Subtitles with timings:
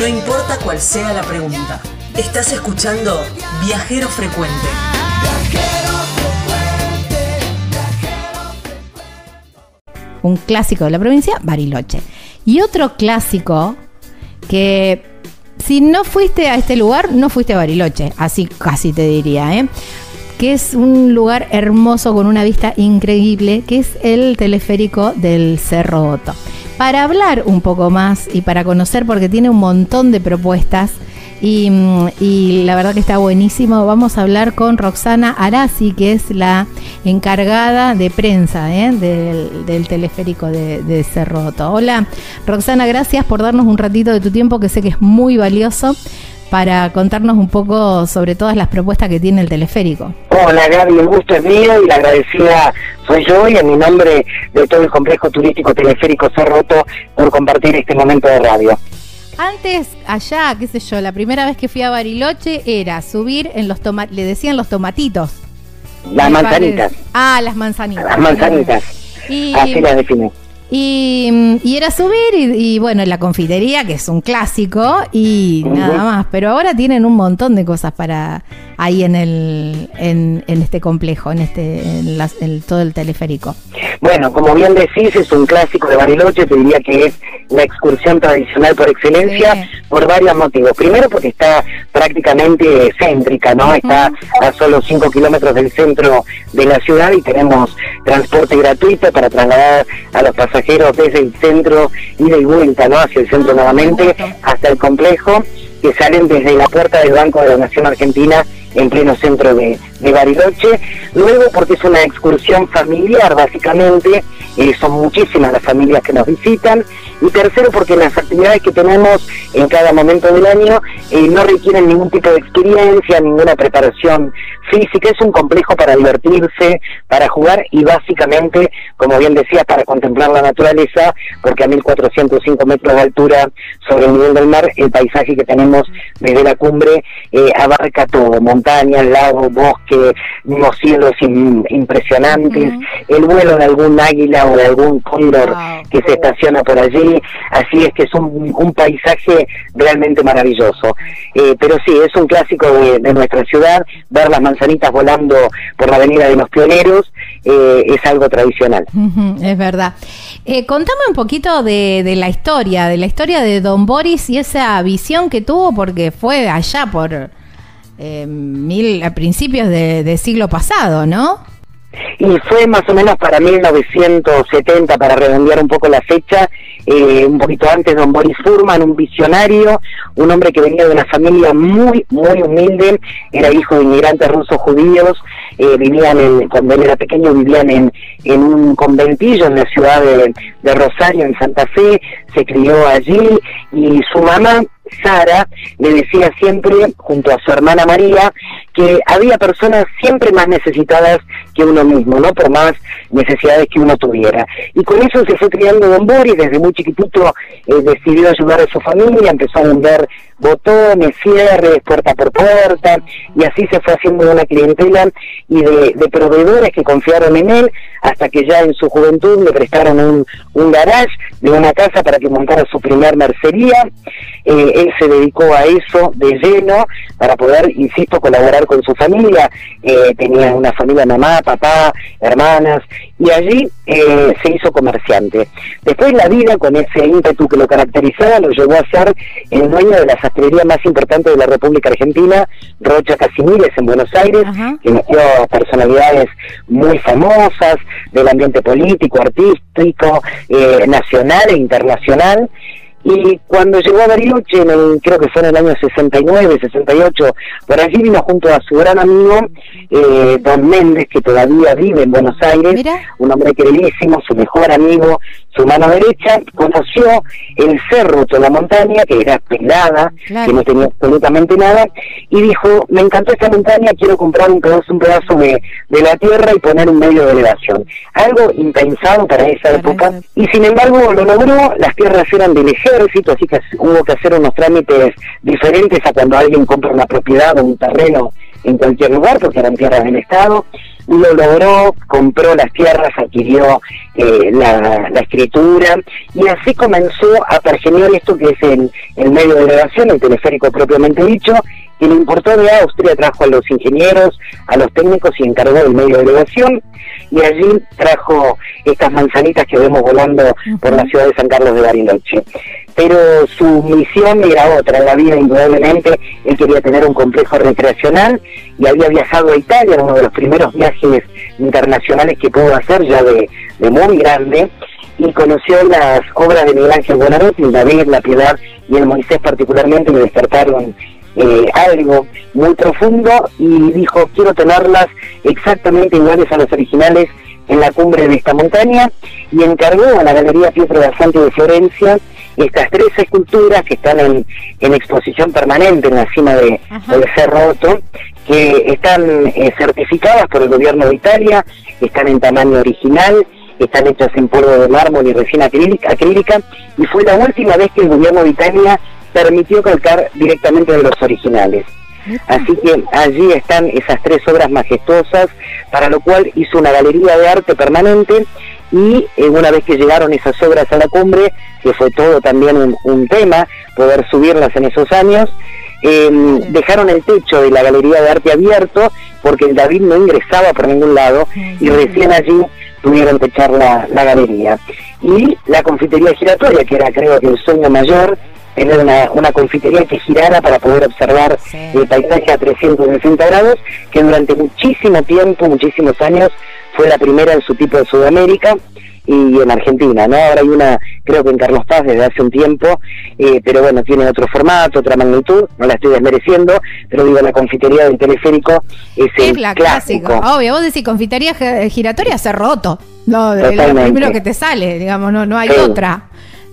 [0.00, 1.78] No importa cuál sea la pregunta.
[2.16, 3.20] Estás escuchando
[3.66, 4.66] Viajero Frecuente.
[10.22, 12.00] Un clásico de la provincia, Bariloche.
[12.46, 13.76] Y otro clásico
[14.48, 15.02] que
[15.62, 19.68] si no fuiste a este lugar, no fuiste a Bariloche, así casi te diría, ¿eh?
[20.38, 26.08] que es un lugar hermoso con una vista increíble, que es el teleférico del Cerro
[26.08, 26.34] Otto.
[26.80, 30.92] Para hablar un poco más y para conocer, porque tiene un montón de propuestas,
[31.42, 33.84] y, la verdad que está buenísimo.
[33.84, 36.66] Vamos a hablar con Roxana Arasi, que es la
[37.04, 38.92] encargada de prensa ¿eh?
[38.92, 41.70] del, teleférico de, de Cerroto.
[41.70, 42.06] Hola,
[42.46, 45.94] Roxana, gracias por darnos un ratito de tu tiempo, que sé que es muy valioso
[46.50, 50.12] para contarnos un poco sobre todas las propuestas que tiene el teleférico.
[50.30, 52.74] Hola Gaby, el gusto es mío y la agradecida
[53.06, 56.84] soy yo y en mi nombre de todo el complejo turístico teleférico Cerroto
[57.14, 58.78] por compartir este momento de radio.
[59.38, 63.68] Antes, allá, qué sé yo, la primera vez que fui a Bariloche era subir en
[63.68, 65.30] los tomates, le decían los tomatitos.
[66.12, 66.92] Las manzanitas.
[67.14, 68.04] Ah, las manzanitas.
[68.04, 68.84] Las manzanitas.
[69.24, 70.30] Así las define.
[70.70, 76.26] Y, y, era subir y, bueno, la confitería, que es un clásico, y nada más.
[76.30, 78.44] Pero ahora tienen un montón de cosas para
[78.76, 83.54] ahí en el en, este complejo, en este en, todo el teleférico.
[84.00, 87.14] Bueno, como bien decís, es un clásico de Bariloche, te diría que es
[87.50, 90.72] la excursión tradicional por excelencia por varios motivos.
[90.76, 91.62] Primero porque está
[91.92, 93.74] prácticamente céntrica, ¿no?
[93.74, 99.28] Está a solo 5 kilómetros del centro de la ciudad y tenemos transporte gratuito para
[99.28, 102.98] trasladar a los pasajeros desde el centro y de vuelta, ¿no?
[102.98, 105.44] Hacia el centro nuevamente hasta el complejo
[105.82, 108.44] que salen desde la puerta del Banco de la Nación Argentina
[108.74, 110.80] en pleno centro de, Bariloche.
[111.14, 114.22] Luego porque es una excursión familiar, básicamente,
[114.56, 116.84] eh, son muchísimas las familias que nos visitan.
[117.20, 120.80] Y tercero porque las actividades que tenemos en cada momento del año
[121.10, 124.32] eh, no requieren ningún tipo de experiencia, ninguna preparación
[124.70, 130.30] física, es un complejo para divertirse, para jugar y básicamente, como bien decía, para contemplar
[130.30, 133.50] la naturaleza, porque a 1405 metros de altura
[133.88, 135.82] sobre el nivel del mar, el paisaje que tenemos
[136.20, 140.12] desde la cumbre eh, abarca todo, montañas, lagos, bosque,
[140.44, 142.72] unos cielos impresionantes,
[143.08, 145.56] el vuelo de algún águila o de algún cóndor
[145.90, 147.20] que se estaciona por allí,
[147.50, 150.94] así es que es un, paisaje realmente maravilloso.
[151.34, 155.36] Eh, pero sí, es un clásico de, nuestra ciudad, ver las manzanitas volando
[155.76, 157.12] por la avenida de los pioneros
[157.44, 158.86] eh, es algo tradicional.
[159.42, 159.94] es verdad.
[160.44, 164.38] Eh, contame un poquito de, de la historia, de la historia de Don Boris y
[164.38, 167.30] esa visión que tuvo, porque fue allá por
[168.02, 171.38] eh, mil, a principios de, siglo pasado, ¿no?
[172.20, 176.50] Y fue más o menos para 1970, para redondear un poco la fecha,
[176.84, 179.80] eh, un poquito antes, don Boris Furman, un visionario,
[180.16, 183.00] un hombre que venía de una familia muy, muy humilde,
[183.32, 185.18] era hijo de inmigrantes rusos judíos,
[185.56, 187.92] eh, vivían en, cuando él era pequeño vivían en,
[188.24, 192.02] en un conventillo en la ciudad de, de Rosario, en Santa Fe,
[192.34, 193.30] se crió allí
[193.72, 194.60] y su mamá
[195.02, 195.48] Sara
[195.78, 198.32] le decía siempre, junto a su hermana María,
[198.74, 201.18] que había personas siempre más necesitadas
[201.54, 202.32] que uno mismo, ¿no?
[202.32, 202.72] Por más
[203.10, 204.46] necesidades que uno tuviera.
[204.74, 207.34] Y con eso se fue criando Don Boris, desde muy chiquitito
[207.66, 212.96] eh, decidió ayudar a su familia, empezó a vender botones, cierres, puerta por puerta,
[213.36, 215.08] y así se fue haciendo una clientela
[215.48, 217.72] y de, proveedores que confiaron en él,
[218.02, 222.18] hasta que ya en su juventud le prestaron un, un garage de una casa para
[222.18, 223.88] que montara su primer mercería.
[224.44, 226.86] Eh, él se dedicó a eso de lleno
[227.18, 229.50] para poder, insisto, colaborar con su familia.
[229.82, 232.82] Eh, tenía una familia, mamá, papá, hermanas,
[233.18, 235.48] y allí eh, se hizo comerciante.
[235.82, 239.14] Después la vida, con ese ímpetu que lo caracterizaba, lo llevó a ser
[239.50, 242.48] el dueño de la sastrería más importante de la República Argentina,
[242.80, 244.44] Rocha Casimires, en Buenos Aires,
[244.82, 245.18] que metió
[245.50, 246.26] personalidades
[246.68, 247.76] muy famosas
[248.12, 252.50] del ambiente político, artístico, eh, nacional e internacional.
[253.02, 254.62] Y cuando llegó a Bariloche,
[255.02, 257.34] creo que fue en el año 69, 68,
[257.66, 259.38] por allí vino junto a su gran amigo,
[259.90, 262.84] eh, Don Méndez, que todavía vive en Buenos Aires,
[263.18, 265.18] un hombre queridísimo, su mejor amigo,
[265.54, 267.22] su mano derecha, conoció
[267.56, 271.86] el cerro de la montaña, que era pelada, que no tenía absolutamente nada,
[272.28, 276.16] y dijo, me encantó esta montaña, quiero comprar un pedazo, un pedazo de, de la
[276.16, 277.84] tierra y poner un medio de elevación.
[278.14, 283.32] Algo impensado para esa época, y sin embargo lo logró, las tierras eran del ejército,
[283.32, 287.64] así que hubo que hacer unos trámites diferentes a cuando alguien compra una propiedad o
[287.64, 288.32] un terreno
[288.64, 290.64] en cualquier lugar porque eran tierras del Estado.
[291.06, 293.80] Lo logró, compró las tierras, adquirió
[294.14, 295.96] eh, la, escritura
[296.34, 300.70] y así comenzó a pergenear esto que es el, el medio de elevación, el teleférico
[300.70, 301.54] propiamente dicho,
[301.98, 305.94] que le importó de Austria, trajo a los ingenieros, a los técnicos y encargó del
[305.94, 306.82] medio de elevación
[307.30, 310.42] y allí trajo estas manzanitas que vemos volando
[310.80, 312.42] por la ciudad de San Carlos de Bariloche.
[313.00, 318.38] Pero su misión era otra en la vida, indudablemente, él quería tener un complejo recreacional
[318.78, 321.22] y había viajado a Italia, uno de los primeros viajes
[321.58, 323.48] internacionales que pudo hacer ya de,
[323.90, 324.68] muy grande,
[325.16, 329.38] y conoció las obras de Miguel Ángel Buonarroti, el David, la Piedad y el Moisés
[329.38, 330.94] particularmente, le despertaron
[331.36, 335.06] eh, algo muy profundo y dijo quiero tenerlas
[335.44, 337.30] exactamente iguales a las originales
[337.68, 339.10] en la cumbre de esta montaña
[339.52, 342.18] y encargó a la Galería Pietro da de Florencia
[342.64, 344.46] estas tres esculturas que están en,
[344.80, 348.00] en exposición permanente en la cima de, del Cerro Otto,
[348.46, 351.64] que están eh, certificadas por el gobierno de Italia,
[352.00, 353.46] están en tamaño original,
[353.78, 356.60] están hechas en polvo de mármol y resina acrílica, acrílica,
[356.98, 359.00] y fue la última vez que el gobierno de Italia
[359.32, 361.86] permitió calcar directamente de los originales.
[362.46, 365.48] Así que allí están esas tres obras majestuosas,
[365.90, 368.46] para lo cual hizo una galería de arte permanente
[368.92, 371.52] y eh, una vez que llegaron esas obras a la cumbre,
[371.82, 373.66] que fue todo también un, tema,
[373.96, 375.48] poder subirlas en esos años,
[376.02, 380.72] em, dejaron el techo de la galería de arte abierto porque el David no ingresaba
[380.72, 382.62] por ningún lado y recién allí
[383.02, 384.78] pudieron techar la, la galería.
[385.22, 388.38] Y la confitería giratoria, que era creo que el sueño mayor,
[388.74, 393.76] tener una, una confitería que girara para poder observar el paisaje a 360 grados,
[394.10, 396.50] que durante muchísimo tiempo, muchísimos años,
[396.96, 398.76] fue la primera en su tipo de Sudamérica
[399.26, 400.36] y en Argentina, ¿no?
[400.36, 403.00] Ahora hay una, creo que en Carlos Paz desde hace un tiempo,
[403.38, 407.52] eh, pero bueno, tiene otro formato, otra magnitud, no la estoy desmereciendo, pero digo, la
[407.52, 408.82] confitería del teleférico
[409.16, 410.32] es, el la clásico.
[410.32, 411.54] Obvio, vos decís confitería
[411.90, 416.24] giratoria se roto, no, es lo primero que te sale, digamos, no, no hay otra.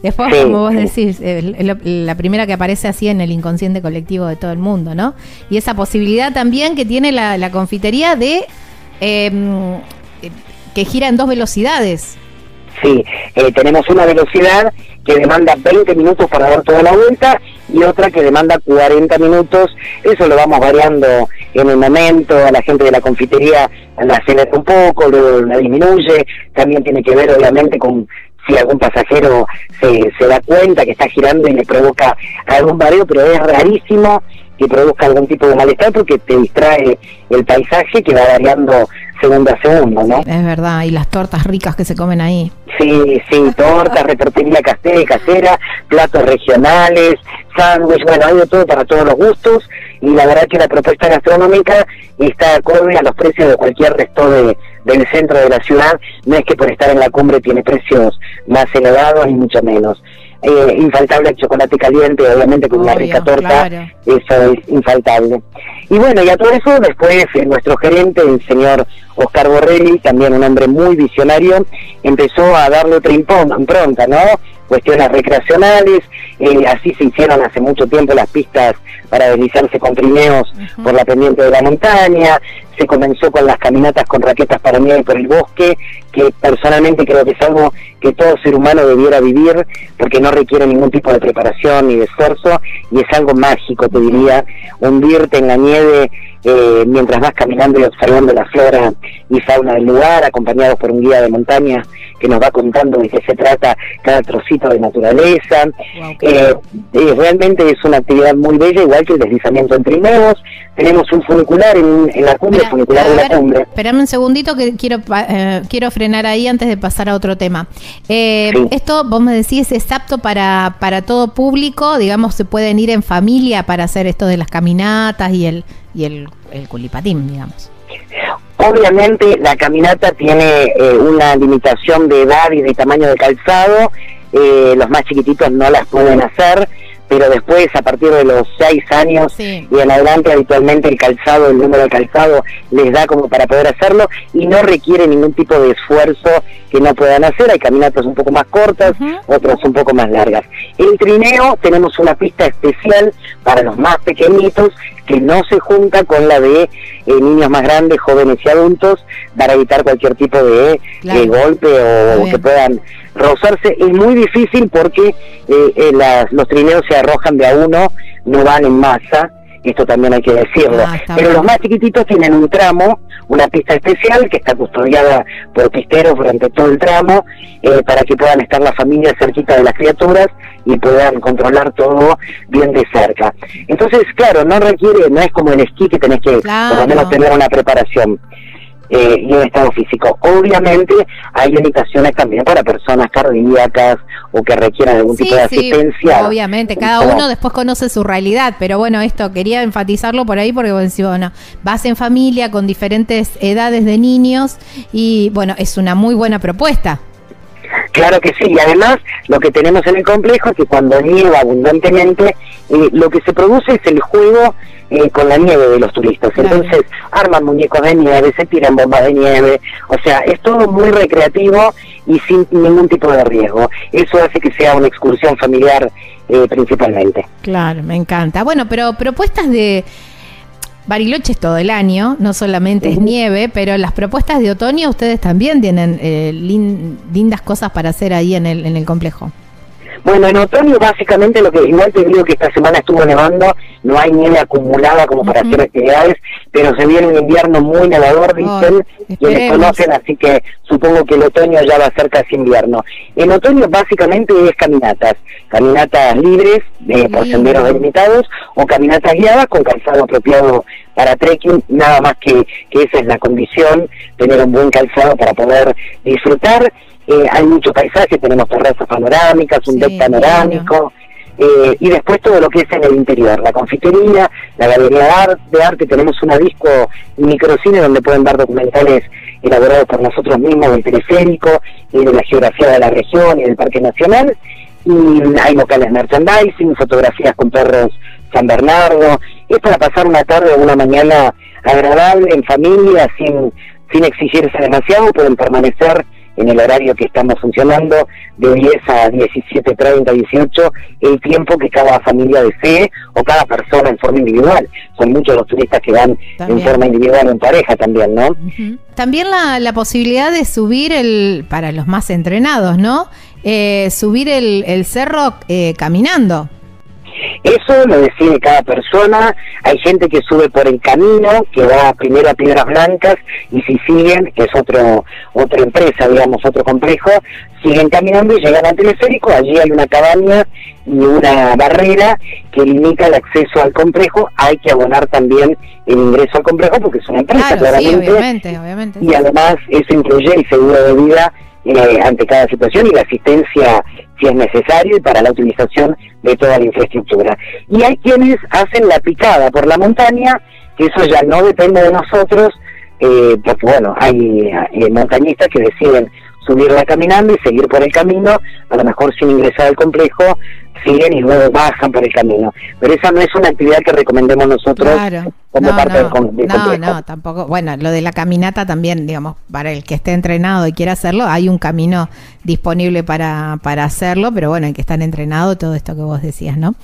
[0.02, 4.52] Después, como vos decís, la primera que aparece así en el inconsciente colectivo de todo
[4.52, 5.16] el mundo, ¿no?
[5.50, 8.46] Y esa posibilidad también que tiene la, confitería de
[9.00, 9.82] em, eh,
[10.74, 12.18] que gira en dos velocidades.
[12.82, 13.04] Sí,
[13.36, 14.72] eh, tenemos una velocidad
[15.04, 17.42] que demanda 20 minutos para dar toda la vuelta
[17.74, 19.76] y otra que demanda 40 minutos.
[20.04, 21.08] Eso lo vamos variando
[21.54, 22.38] en el momento.
[22.38, 26.26] A la gente de la confitería la acelera un poco, luego la disminuye.
[26.54, 28.08] También tiene que ver, obviamente, con
[28.48, 29.46] si algún pasajero
[29.82, 32.16] se, se da cuenta que está girando y le provoca
[32.46, 34.22] algún mareo, pero es rarísimo
[34.58, 36.98] que produzca algún tipo de malestar porque te distrae
[37.30, 38.88] el paisaje que va variando
[39.22, 40.20] segundo a segundo, ¿no?
[40.20, 42.52] Es verdad, y las tortas ricas que se comen ahí.
[42.78, 47.16] Sí, sí, tortas, reportería casera, casera, platos regionales,
[47.58, 49.70] sándwich, bueno, hay de todo para todos los gustos
[50.02, 51.88] y la verdad que la propuesta gastronómica
[52.20, 56.36] está acorde a los precios de cualquier resto de, del centro de la ciudad, no
[56.36, 60.02] es que por estar en la cumbre tiene precios más elevados ni mucho menos.
[60.44, 63.68] Eh, infaltable el chocolate caliente, obviamente con una rica torta,
[64.06, 65.42] eso es infaltable.
[65.90, 68.86] Y bueno, y a todo eso después eh, nuestro gerente, el señor
[69.16, 71.66] Oscar Borrelli, también un hombre muy visionario,
[72.04, 74.18] empezó a darle otra impronta, ¿no?
[74.68, 76.02] Cuestiones recreacionales,
[76.40, 78.76] eh, así se hicieron hace mucho tiempo las pistas
[79.10, 80.52] para deslizarse con trineos
[80.84, 82.40] por la pendiente de la montaña,
[82.78, 85.78] se comenzó con las caminatas con raquetas para nieve por el bosque,
[86.12, 89.66] que personalmente creo que es algo que todo ser humano debiera vivir,
[89.98, 94.00] porque no requiere ningún tipo de preparación ni de esfuerzo, y es algo mágico, te
[94.00, 94.46] diría,
[94.80, 96.12] hundirte en la nieve
[96.44, 98.94] eh, mientras vas caminando y observando la flora
[99.30, 101.84] y fauna del lugar, acompañados por un guía de montaña
[102.20, 105.66] que nos va contando de qué se trata cada trocito de naturaleza.
[106.22, 106.54] Eh,
[106.94, 110.36] eh, realmente es una actividad muy bella, igual que el deslizamiento en trineos.
[110.76, 113.62] Tenemos un funicular en, la cumbre, funicular de la cumbre.
[113.62, 115.00] Espérame un segundito que quiero
[115.70, 117.68] quiero frenar ahí antes de pasar a otro tema.
[118.08, 123.02] Esto, vos me decís, es apto para, para todo público, digamos, se pueden ir en
[123.02, 125.64] familia para hacer esto de las caminatas y el
[125.98, 127.72] y el, el culipatín, digamos.
[128.70, 133.92] Obviamente la caminata tiene eh, una limitación de edad y de tamaño de calzado,
[134.34, 136.68] eh, los más chiquititos no las pueden hacer,
[137.08, 141.58] pero después a partir de los seis años y en adelante habitualmente el calzado, el
[141.58, 145.72] número de calzado les da como para poder hacerlo y no requiere ningún tipo de
[145.72, 146.30] esfuerzo
[146.70, 148.94] que no puedan hacer, hay caminatas un poco más cortas,
[149.28, 150.44] otras un poco más largas.
[150.78, 154.72] El trineo tenemos una pista especial para los más pequeñitos
[155.06, 156.70] que no se junta con la de
[157.08, 160.80] eh, niños más grandes, jóvenes y adultos para evitar cualquier tipo de,
[161.28, 161.68] golpe
[162.20, 162.80] o que puedan
[163.16, 163.76] rozarse.
[163.80, 165.10] Es muy difícil porque
[165.48, 165.92] eh, eh,
[166.32, 167.92] los trineos se arrojan de a uno,
[168.26, 169.32] no van en masa
[169.70, 170.84] esto también hay que decirlo.
[170.86, 175.70] Ah, Pero los más chiquititos tienen un tramo, una pista especial que está custodiada por
[175.70, 177.26] pisteros durante todo el tramo,
[177.62, 180.28] eh, para que puedan estar las familias cerquita de las criaturas
[180.68, 182.18] y puedan controlar todo
[182.50, 183.34] bien de cerca.
[183.68, 187.10] Entonces, claro, no requiere, no es como el esquí que tenés que por lo menos
[187.10, 188.20] tener una preparación
[188.90, 190.18] eh, y un estado físico.
[190.22, 190.94] Obviamente
[191.34, 193.98] hay limitaciones también para personas cardíacas
[194.32, 196.28] o que requieran algún Sí, tipo de sí, asistencia.
[196.28, 200.72] obviamente, cada uno después conoce su realidad, pero bueno, esto quería enfatizarlo por ahí porque
[200.72, 201.32] decís, bueno,
[201.64, 204.58] vas en familia con diferentes edades de niños
[204.94, 207.00] y bueno, es una muy buena propuesta.
[207.92, 208.98] Claro que sí, y además
[209.28, 212.36] lo que tenemos en el complejo es que cuando nieva abundantemente,
[212.70, 214.56] eh, lo que se produce es el juego
[214.90, 216.32] eh, con la nieve de los turistas.
[216.38, 219.60] Entonces arman muñecos de nieve, se tiran bombas de nieve,
[219.90, 221.74] o sea, es todo muy recreativo
[222.06, 223.70] y sin ningún tipo de riesgo.
[223.92, 225.92] Eso hace que sea una excursión familiar
[226.30, 227.26] eh, principalmente.
[227.42, 228.44] Claro, me encanta.
[228.44, 229.84] Bueno, pero propuestas de
[230.88, 235.20] Bariloche es todo el año, no solamente es nieve, pero las propuestas de otoño ustedes
[235.20, 239.32] también tienen eh, lin- lindas cosas para hacer ahí en el, en el complejo.
[240.04, 244.00] Bueno, en otoño básicamente lo que igual te digo que esta semana estuvo nevando, no
[244.00, 246.16] hay nieve acumulada como para hacer actividades,
[246.52, 251.16] pero se viene un invierno muy nevador, dicen, Ay, quienes conocen, así que supongo que
[251.16, 252.84] el otoño ya va a ser casi invierno.
[253.16, 255.16] En otoño básicamente es caminatas,
[255.50, 262.02] caminatas libres eh, por senderos delimitados o caminatas guiadas con calzado apropiado para trekking, nada
[262.02, 266.72] más que, que esa es la condición, tener un buen calzado para poder disfrutar.
[267.08, 270.92] Eh, hay mucho paisaje, tenemos terrazas panorámicas, un Sí, deck panorámico,
[271.38, 275.10] eh, y después todo lo que es en el interior, la confitería, la galería de
[275.10, 276.68] arte, de arte, tenemos una disco
[277.16, 279.04] microcine donde pueden ver documentales
[279.42, 281.62] elaborados por nosotros mismos del teleférico
[281.94, 284.36] y de la geografía de la región y del Parque Nacional,
[284.84, 287.98] y hay locales merchandising, fotografías con perros
[288.34, 291.34] San Bernardo, es para pasar una tarde o una mañana
[291.64, 293.54] agradable en familia, sin,
[293.92, 296.06] sin exigirse demasiado, pueden permanecer
[296.38, 302.00] en el horario que estamos funcionando de 10 a 17.30, 18, el tiempo que cada
[302.02, 304.70] familia desee o cada persona en forma individual.
[304.98, 306.60] Son muchos los turistas que van También.
[306.60, 308.30] en forma individual en pareja también, ¿no?
[308.96, 313.08] También la, la posibilidad de subir el, para los más entrenados, ¿no?
[313.44, 316.50] Eh, subir el, el cerro eh, caminando.
[317.44, 319.36] Eso lo decide cada persona.
[319.64, 323.16] Hay gente que sube por el camino, que va primero a Piedras Blancas,
[323.52, 327.12] y si siguen, que es otro otra empresa, digamos, otro complejo,
[327.64, 329.32] siguen caminando y llegan al teleférico.
[329.32, 330.48] Allí hay una cabaña
[330.86, 332.20] y una barrera
[332.52, 334.30] que limita el acceso al complejo.
[334.36, 338.12] Hay que abonar también el ingreso al complejo porque es una empresa, Claro, sí, claramente.
[338.12, 339.00] obviamente, obviamente.
[339.02, 341.34] y además eso incluye el seguro de vida
[341.66, 343.84] eh, ante cada situación y la asistencia
[344.20, 347.38] si es necesario y para la utilización de toda la infraestructura.
[347.70, 350.42] Y hay quienes hacen la picada por la montaña,
[350.78, 352.50] que eso ya no depende de nosotros,
[353.00, 356.10] eh, porque bueno, hay eh, montañistas que deciden
[356.48, 360.40] subirla caminando y seguir por el camino, a lo mejor sin ingresar al complejo,
[360.84, 362.54] siguen y luego bajan por el camino.
[362.80, 365.32] Pero esa no es una actividad que recomendemos nosotros Claro.
[365.52, 367.48] como No, parte no, del, del no, no, tampoco.
[367.48, 371.26] Bueno, lo de la caminata también, digamos, para el que esté entrenado y quiera hacerlo,
[371.26, 372.10] hay un camino
[372.44, 376.58] disponible para, para hacerlo, pero bueno, hay que estar entrenado, todo esto que vos decías,
[376.58, 376.76] ¿no?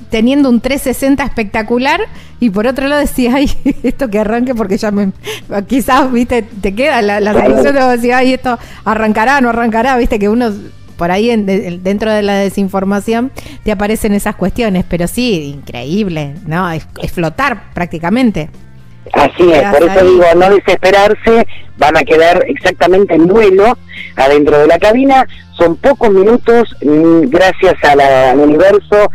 [0.10, 2.02] teniendo un 360 espectacular
[2.40, 3.52] y por otro lado decía, ay,
[3.84, 5.12] esto que arranque porque ya me,
[5.68, 10.20] quizás, viste, te queda la, la sensación de decir, ay, esto arrancará, no arrancará, viste,
[10.20, 10.52] que uno
[11.00, 11.34] por ahí
[11.82, 13.32] dentro de la desinformación
[13.64, 16.70] te aparecen esas cuestiones, pero sí, increíble, ¿no?
[16.70, 18.50] Es, flotar prácticamente.
[19.14, 21.48] Así es, por eso digo, no desesperarse,
[21.78, 23.78] van a quedar exactamente en vuelo
[24.18, 25.26] adentro de la cabina,
[25.58, 29.10] son pocos minutos, mm, gracias al universo,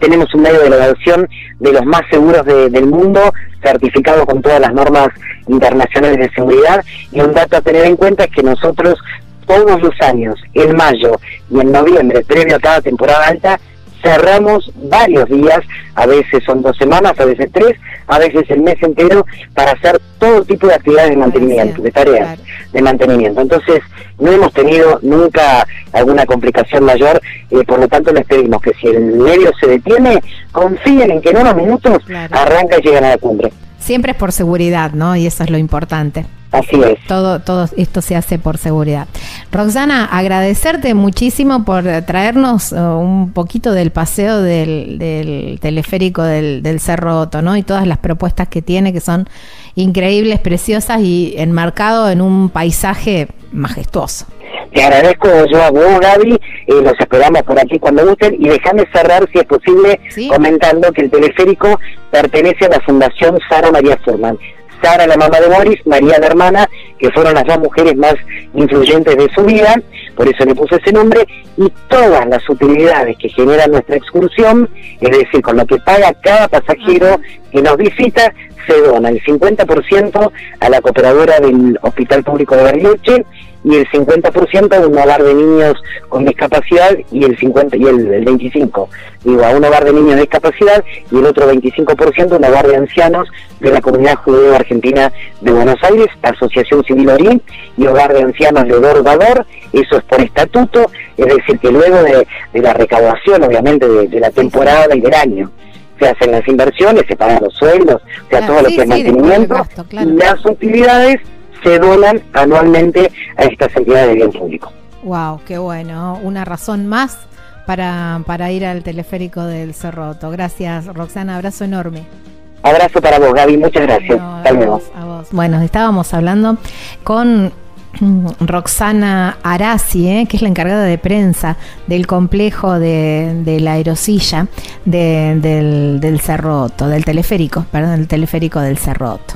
[0.00, 1.28] tenemos un medio de elevación
[1.60, 5.08] de los más seguros del mundo, certificado con todas las normas
[5.48, 8.98] internacionales de seguridad, y un dato a tener en cuenta es que nosotros
[9.46, 13.60] todos los años, en mayo y en noviembre, previo a cada temporada alta,
[14.02, 15.60] cerramos varios días,
[15.94, 17.76] a veces son dos semanas, a veces tres,
[18.06, 22.38] a veces el mes entero, para hacer todo tipo de actividades de mantenimiento, de tareas
[22.72, 23.40] de mantenimiento.
[23.40, 23.80] Entonces,
[24.18, 27.20] no hemos tenido nunca alguna complicación mayor,
[27.50, 30.22] eh, por lo tanto les pedimos que si el medio se detiene,
[30.52, 33.52] confíen en que en unos minutos arranca y llegan a la cumbre.
[33.78, 35.16] Siempre es por seguridad, ¿no?
[35.16, 36.26] Y eso es lo importante.
[36.52, 36.98] Así es.
[37.06, 39.08] Todo, todo esto se hace por seguridad.
[39.52, 47.42] Roxana, agradecerte muchísimo por traernos uh, un poquito del paseo del, teleférico del, Cerro Otto,
[47.42, 47.56] ¿no?
[47.56, 49.28] Y todas las propuestas que tiene, que son
[49.74, 54.26] increíbles, preciosas y enmarcado en un paisaje majestuoso.
[54.72, 58.84] Te agradezco yo a vos, Gaby, eh, los esperamos por aquí cuando gusten y déjame
[58.92, 64.38] cerrar, si es posible, comentando que el teleférico pertenece a la Fundación Sara María Furman.
[64.82, 68.14] Sara, la mamá de Boris, María, la hermana, que fueron las dos mujeres más
[68.54, 69.74] influyentes de su vida,
[70.16, 74.68] por eso le puse ese nombre, y todas las utilidades que genera nuestra excursión,
[75.00, 78.32] es decir, con lo que paga cada pasajero que nos visita,
[78.66, 83.24] se dona el 50% a la cooperadora del Hospital Público de Bariloche
[83.66, 85.74] y el 50% a un hogar de niños
[86.08, 88.88] con discapacidad y el 50 y el, 25
[89.24, 92.68] digo a un hogar de niños de discapacidad y el otro 25% a un hogar
[92.68, 97.42] de ancianos de la comunidad judía argentina de Buenos Aires, Asociación Civil Orín
[97.76, 102.24] y hogar de ancianos Leodor Vador, eso es por estatuto, es decir que luego de,
[102.52, 105.50] la recaudación obviamente de, la temporada y del año
[105.98, 109.66] se hacen las inversiones, se pagan los sueldos, o sea, todo lo que es mantenimiento,
[109.90, 111.20] las utilidades
[111.62, 114.72] se donan anualmente a estas entidades de bien público.
[115.02, 117.18] Wow, qué bueno, una razón más
[117.66, 120.30] para, para ir al teleférico del Cerroto.
[120.30, 122.06] Gracias, Roxana, abrazo enorme.
[122.62, 124.20] Abrazo para vos, Gaby, muchas gracias.
[124.20, 124.82] Hasta luego.
[125.30, 126.56] Bueno, estábamos hablando
[127.04, 127.52] con
[128.40, 130.26] Roxana Arasi, ¿eh?
[130.28, 134.46] que es la encargada de prensa del complejo de, la aerosilla
[134.84, 139.35] del, del Cerroto, del teleférico, perdón, del teleférico del Cerroto.